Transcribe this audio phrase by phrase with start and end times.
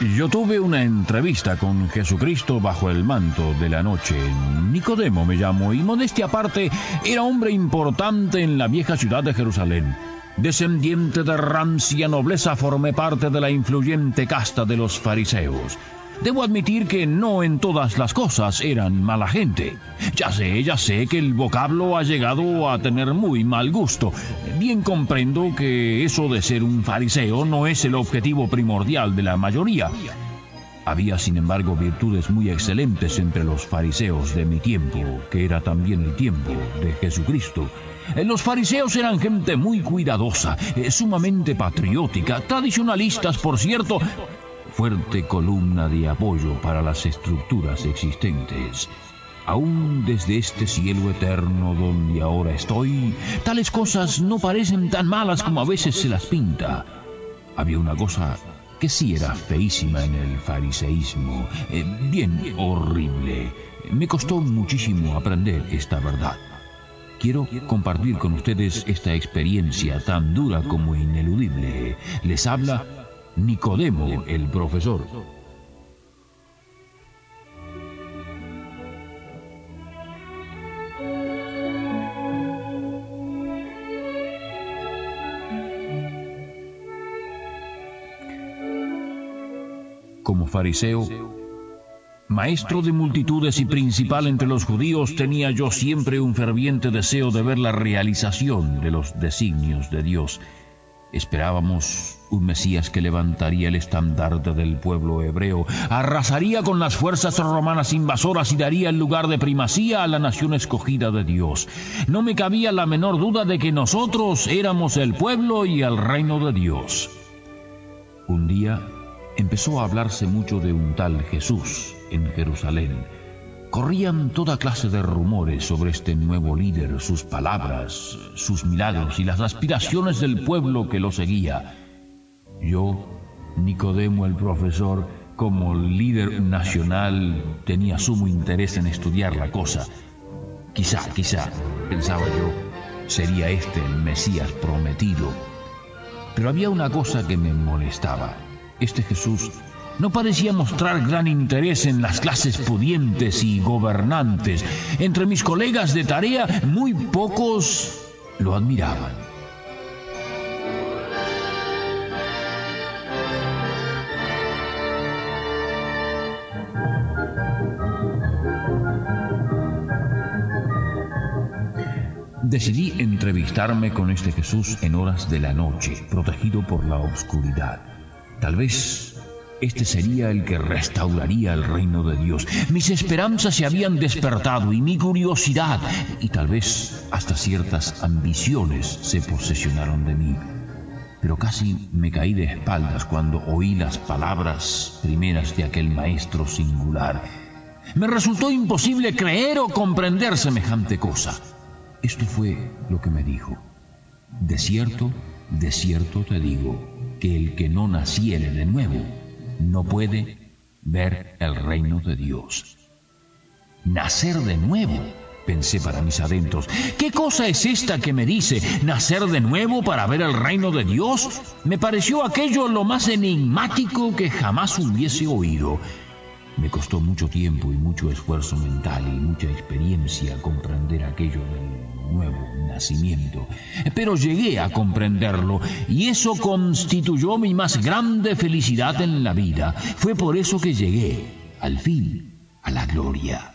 [0.00, 4.14] Yo tuve una entrevista con Jesucristo bajo el manto de la noche.
[4.70, 6.70] Nicodemo me llamó y modestia aparte
[7.04, 9.96] era hombre importante en la vieja ciudad de Jerusalén.
[10.36, 15.76] Descendiente de rancia nobleza formé parte de la influyente casta de los fariseos.
[16.22, 19.76] Debo admitir que no en todas las cosas eran mala gente.
[20.16, 24.12] Ya sé, ya sé que el vocablo ha llegado a tener muy mal gusto.
[24.58, 29.36] Bien comprendo que eso de ser un fariseo no es el objetivo primordial de la
[29.36, 29.90] mayoría.
[30.84, 36.02] Había, sin embargo, virtudes muy excelentes entre los fariseos de mi tiempo, que era también
[36.02, 37.68] el tiempo de Jesucristo.
[38.16, 43.98] Eh, los fariseos eran gente muy cuidadosa, eh, sumamente patriótica, tradicionalistas, por cierto,
[44.78, 48.88] fuerte columna de apoyo para las estructuras existentes.
[49.44, 53.12] Aún desde este cielo eterno donde ahora estoy,
[53.44, 56.86] tales cosas no parecen tan malas como a veces se las pinta.
[57.56, 58.36] Había una cosa
[58.78, 63.52] que sí era feísima en el fariseísmo, eh, bien horrible.
[63.90, 66.36] Me costó muchísimo aprender esta verdad.
[67.18, 71.96] Quiero compartir con ustedes esta experiencia tan dura como ineludible.
[72.22, 72.86] Les habla
[73.38, 75.06] Nicodemo, el profesor.
[90.24, 91.08] Como fariseo,
[92.26, 97.42] maestro de multitudes y principal entre los judíos, tenía yo siempre un ferviente deseo de
[97.42, 100.40] ver la realización de los designios de Dios
[101.12, 107.94] Esperábamos un Mesías que levantaría el estandarte del pueblo hebreo, arrasaría con las fuerzas romanas
[107.94, 111.68] invasoras y daría el lugar de primacía a la nación escogida de Dios.
[112.06, 116.44] No me cabía la menor duda de que nosotros éramos el pueblo y el reino
[116.44, 117.10] de Dios.
[118.26, 118.80] Un día
[119.38, 123.17] empezó a hablarse mucho de un tal Jesús en Jerusalén
[123.70, 129.40] Corrían toda clase de rumores sobre este nuevo líder, sus palabras, sus milagros y las
[129.40, 131.74] aspiraciones del pueblo que lo seguía.
[132.62, 133.06] Yo,
[133.56, 139.86] Nicodemo el profesor, como líder nacional, tenía sumo interés en estudiar la cosa.
[140.72, 141.50] Quizá, quizá,
[141.90, 142.52] pensaba yo,
[143.06, 145.30] sería este el Mesías prometido.
[146.34, 148.34] Pero había una cosa que me molestaba.
[148.80, 149.50] Este Jesús
[149.98, 154.64] no parecía mostrar gran interés en las clases pudientes y gobernantes.
[154.98, 158.06] Entre mis colegas de tarea, muy pocos
[158.38, 159.28] lo admiraban.
[172.42, 177.82] Decidí entrevistarme con este Jesús en horas de la noche, protegido por la oscuridad.
[178.40, 179.18] Tal vez
[179.60, 182.46] este sería el que restauraría el reino de Dios.
[182.70, 185.80] Mis esperanzas se habían despertado y mi curiosidad
[186.20, 190.36] y tal vez hasta ciertas ambiciones se posesionaron de mí.
[191.20, 197.24] Pero casi me caí de espaldas cuando oí las palabras primeras de aquel maestro singular.
[197.96, 201.34] Me resultó imposible creer o comprender semejante cosa.
[202.02, 203.58] Esto fue lo que me dijo.
[204.40, 205.10] De cierto,
[205.50, 209.17] de cierto te digo, que el que no naciere de nuevo
[209.58, 210.38] no puede
[210.82, 212.76] ver el reino de Dios.
[213.84, 214.98] Nacer de nuevo,
[215.46, 216.68] pensé para mis adentros.
[216.98, 220.84] ¿Qué cosa es esta que me dice nacer de nuevo para ver el reino de
[220.84, 221.40] Dios?
[221.64, 225.78] Me pareció aquello lo más enigmático que jamás hubiese oído.
[226.56, 231.67] Me costó mucho tiempo y mucho esfuerzo mental y mucha experiencia comprender aquello del
[232.08, 233.46] nuevo nacimiento.
[233.94, 239.72] Pero llegué a comprenderlo y eso constituyó mi más grande felicidad en la vida.
[239.72, 241.24] Fue por eso que llegué,
[241.60, 243.54] al fin, a la gloria.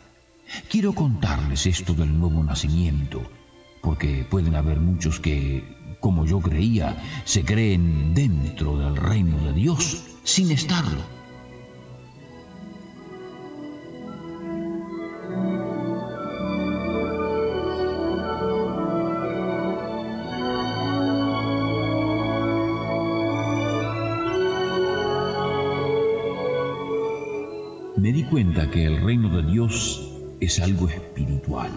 [0.70, 3.22] Quiero contarles esto del nuevo nacimiento,
[3.82, 10.04] porque pueden haber muchos que, como yo creía, se creen dentro del reino de Dios
[10.24, 11.13] sin estarlo.
[28.04, 30.12] Me di cuenta que el reino de Dios
[30.42, 31.72] es algo espiritual.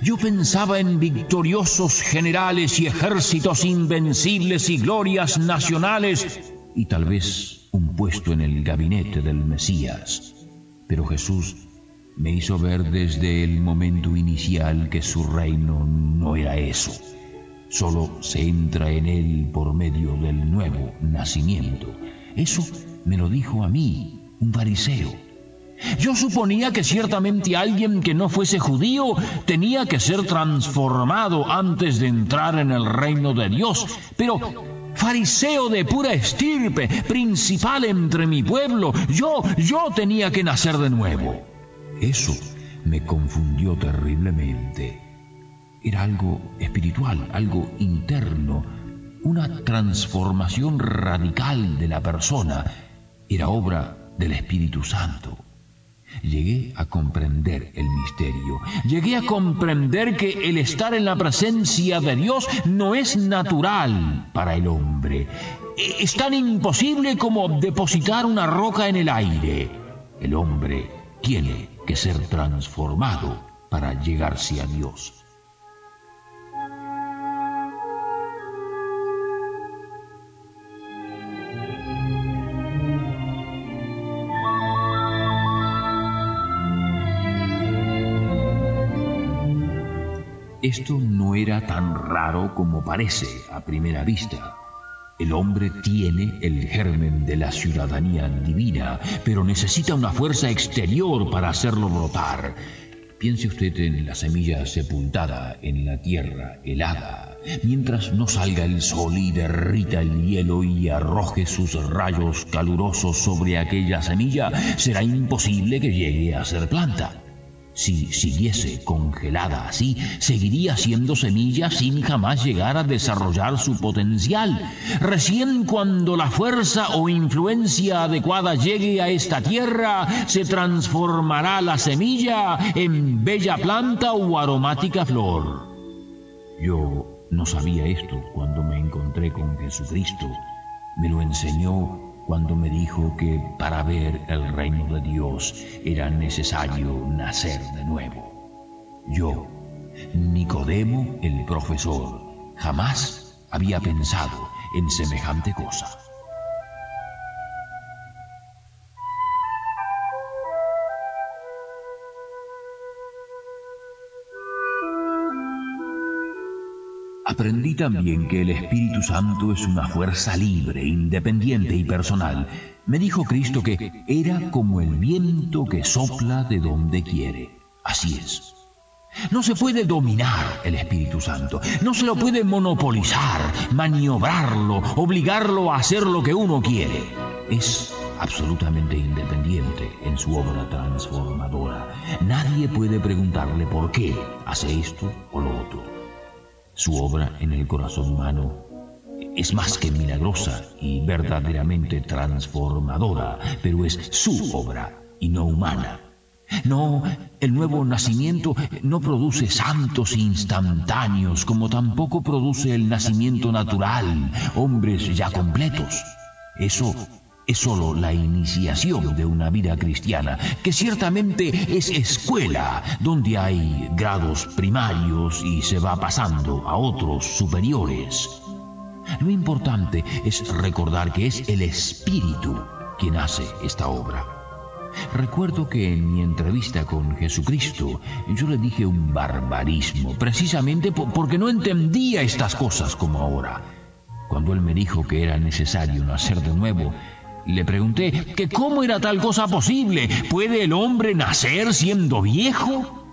[0.00, 7.96] Yo pensaba en victoriosos generales y ejércitos invencibles y glorias nacionales y tal vez un
[7.96, 10.36] puesto en el gabinete del Mesías.
[10.86, 11.56] Pero Jesús
[12.16, 16.92] me hizo ver desde el momento inicial que su reino no era eso.
[17.70, 21.92] Solo se entra en él por medio del nuevo nacimiento.
[22.36, 22.64] Eso
[23.04, 25.23] me lo dijo a mí, un fariseo.
[25.98, 32.06] Yo suponía que ciertamente alguien que no fuese judío tenía que ser transformado antes de
[32.06, 33.86] entrar en el reino de Dios,
[34.16, 34.38] pero
[34.94, 41.42] fariseo de pura estirpe, principal entre mi pueblo, yo, yo tenía que nacer de nuevo.
[42.00, 42.34] Eso
[42.84, 45.00] me confundió terriblemente.
[45.82, 48.64] Era algo espiritual, algo interno,
[49.22, 52.64] una transformación radical de la persona.
[53.28, 55.43] Era obra del Espíritu Santo.
[56.22, 58.60] Llegué a comprender el misterio.
[58.84, 64.54] Llegué a comprender que el estar en la presencia de Dios no es natural para
[64.54, 65.26] el hombre.
[65.76, 69.70] Es tan imposible como depositar una roca en el aire.
[70.20, 70.90] El hombre
[71.20, 75.23] tiene que ser transformado para llegarse a Dios.
[90.64, 94.56] Esto no era tan raro como parece a primera vista.
[95.18, 101.50] El hombre tiene el germen de la ciudadanía divina, pero necesita una fuerza exterior para
[101.50, 102.54] hacerlo brotar.
[103.18, 107.36] Piense usted en la semilla sepultada en la tierra helada.
[107.62, 113.58] Mientras no salga el sol y derrita el hielo y arroje sus rayos calurosos sobre
[113.58, 117.23] aquella semilla, será imposible que llegue a ser planta.
[117.74, 124.70] Si siguiese congelada así, seguiría siendo semilla sin jamás llegar a desarrollar su potencial.
[125.00, 132.58] Recién cuando la fuerza o influencia adecuada llegue a esta tierra, se transformará la semilla
[132.76, 135.74] en bella planta o aromática flor.
[136.60, 140.30] Yo no sabía esto cuando me encontré con Jesucristo.
[140.96, 145.54] Me lo enseñó cuando me dijo que para ver el reino de Dios
[145.84, 149.02] era necesario nacer de nuevo.
[149.08, 149.46] Yo,
[150.14, 152.20] Nicodemo el profesor,
[152.56, 156.03] jamás había pensado en semejante cosa.
[167.26, 172.46] Aprendí también que el Espíritu Santo es una fuerza libre, independiente y personal.
[172.84, 177.58] Me dijo Cristo que era como el viento que sopla de donde quiere.
[177.82, 178.54] Así es.
[179.30, 183.40] No se puede dominar el Espíritu Santo, no se lo puede monopolizar,
[183.72, 187.04] maniobrarlo, obligarlo a hacer lo que uno quiere.
[187.48, 191.88] Es absolutamente independiente en su obra transformadora.
[192.20, 195.93] Nadie puede preguntarle por qué hace esto o lo otro.
[196.74, 198.52] Su obra en el corazón humano
[199.36, 206.00] es más que milagrosa y verdaderamente transformadora, pero es su obra y no humana.
[206.64, 207.02] No,
[207.40, 215.30] el nuevo nacimiento no produce santos instantáneos, como tampoco produce el nacimiento natural, hombres ya
[215.30, 216.02] completos.
[216.56, 216.94] Eso
[217.46, 224.46] es sólo la iniciación de una vida cristiana, que ciertamente es escuela, donde hay grados
[224.56, 228.28] primarios y se va pasando a otros superiores.
[229.20, 232.58] Lo importante es recordar que es el Espíritu
[232.98, 234.24] quien hace esta obra.
[235.12, 241.48] Recuerdo que en mi entrevista con Jesucristo yo le dije un barbarismo, precisamente porque no
[241.48, 243.62] entendía estas cosas como ahora.
[244.28, 246.94] Cuando él me dijo que era necesario nacer de nuevo,
[247.46, 250.08] le pregunté que cómo era tal cosa posible.
[250.30, 253.04] ¿Puede el hombre nacer siendo viejo?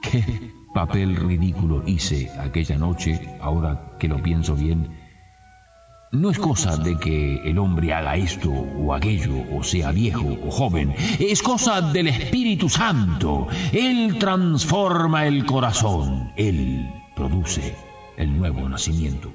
[0.02, 5.02] Qué papel ridículo hice aquella noche, ahora que lo pienso bien.
[6.12, 10.50] No es cosa de que el hombre haga esto o aquello, o sea viejo o
[10.50, 10.94] joven.
[11.18, 13.46] Es cosa del Espíritu Santo.
[13.72, 16.32] Él transforma el corazón.
[16.36, 17.74] Él produce
[18.18, 19.32] el nuevo nacimiento.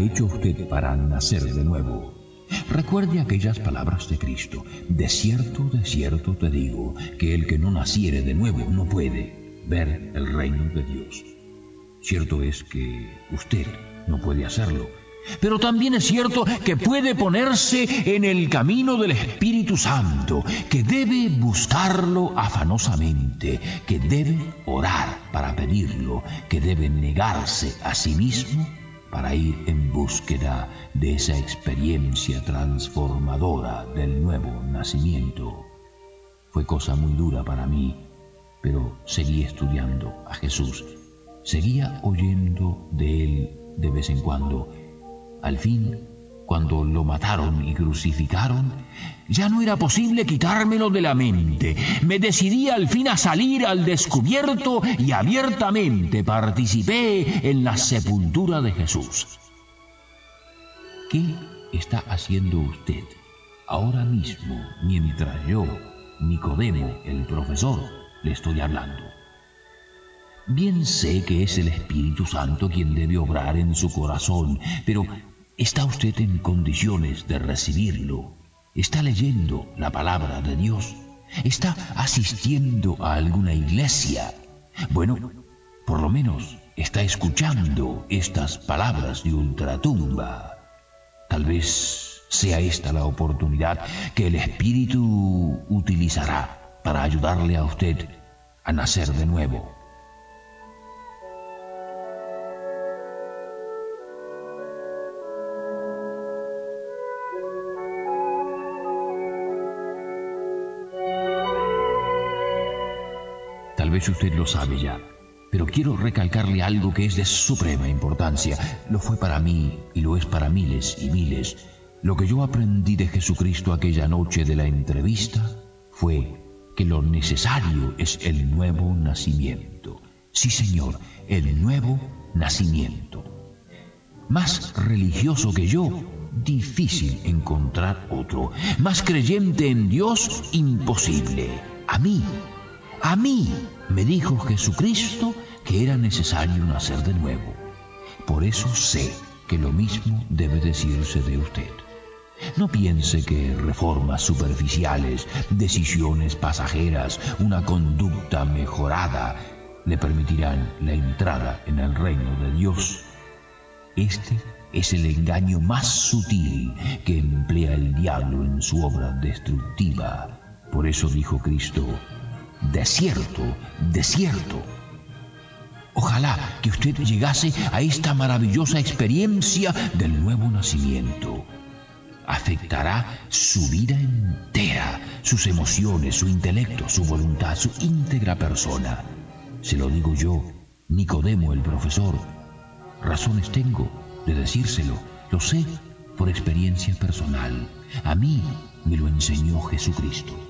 [0.00, 2.14] Hecho usted para nacer de nuevo?
[2.70, 4.64] Recuerde aquellas palabras de Cristo.
[4.88, 9.62] De cierto, de cierto te digo, que el que no naciere de nuevo no puede
[9.66, 11.24] ver el reino de Dios.
[12.00, 13.66] Cierto es que usted
[14.08, 14.88] no puede hacerlo,
[15.38, 21.28] pero también es cierto que puede ponerse en el camino del Espíritu Santo, que debe
[21.28, 28.79] buscarlo afanosamente, que debe orar para pedirlo, que debe negarse a sí mismo
[29.10, 35.64] para ir en búsqueda de esa experiencia transformadora del nuevo nacimiento.
[36.50, 37.96] Fue cosa muy dura para mí,
[38.62, 40.84] pero seguí estudiando a Jesús,
[41.42, 44.68] seguía oyendo de él de vez en cuando.
[45.42, 46.09] Al fin
[46.50, 48.72] cuando lo mataron y crucificaron,
[49.28, 51.76] ya no era posible quitármelo de la mente.
[52.02, 58.72] Me decidí al fin a salir al descubierto y abiertamente participé en la sepultura de
[58.72, 59.38] Jesús.
[61.08, 61.22] ¿Qué
[61.72, 63.04] está haciendo usted
[63.68, 65.64] ahora mismo mientras yo,
[66.18, 67.80] Nicodemo, el profesor,
[68.24, 69.04] le estoy hablando?
[70.48, 75.06] Bien sé que es el Espíritu Santo quien debe obrar en su corazón, pero
[75.60, 78.32] ¿Está usted en condiciones de recibirlo?
[78.74, 80.96] ¿Está leyendo la palabra de Dios?
[81.44, 84.32] ¿Está asistiendo a alguna iglesia?
[84.88, 85.18] Bueno,
[85.86, 90.56] por lo menos está escuchando estas palabras de ultratumba.
[91.28, 93.80] Tal vez sea esta la oportunidad
[94.14, 98.08] que el Espíritu utilizará para ayudarle a usted
[98.64, 99.79] a nacer de nuevo.
[113.80, 115.00] Tal vez usted lo sabe ya,
[115.50, 118.58] pero quiero recalcarle algo que es de suprema importancia.
[118.90, 121.56] Lo fue para mí y lo es para miles y miles.
[122.02, 125.56] Lo que yo aprendí de Jesucristo aquella noche de la entrevista
[125.92, 126.44] fue
[126.76, 130.02] que lo necesario es el nuevo nacimiento.
[130.30, 131.98] Sí, Señor, el nuevo
[132.34, 133.24] nacimiento.
[134.28, 136.04] Más religioso que yo,
[136.44, 138.52] difícil encontrar otro.
[138.78, 141.48] Más creyente en Dios, imposible.
[141.88, 142.22] A mí,
[143.02, 143.52] a mí
[143.88, 147.54] me dijo Jesucristo que era necesario nacer de nuevo.
[148.26, 149.12] Por eso sé
[149.48, 151.70] que lo mismo debe decirse de usted.
[152.56, 159.36] No piense que reformas superficiales, decisiones pasajeras, una conducta mejorada
[159.84, 163.00] le permitirán la entrada en el reino de Dios.
[163.96, 164.40] Este
[164.72, 170.38] es el engaño más sutil que emplea el diablo en su obra destructiva.
[170.70, 171.84] Por eso dijo Cristo,
[172.60, 173.42] desierto,
[173.92, 174.62] desierto.
[175.94, 181.44] Ojalá que usted llegase a esta maravillosa experiencia del nuevo nacimiento.
[182.26, 189.02] Afectará su vida entera, sus emociones, su intelecto, su voluntad, su íntegra persona.
[189.62, 190.44] Se lo digo yo,
[190.90, 192.16] Nicodemo el profesor.
[193.00, 193.88] Razones tengo
[194.26, 194.94] de decírselo,
[195.30, 195.64] lo sé
[196.16, 197.68] por experiencia personal.
[198.02, 198.42] A mí
[198.84, 200.49] me lo enseñó Jesucristo.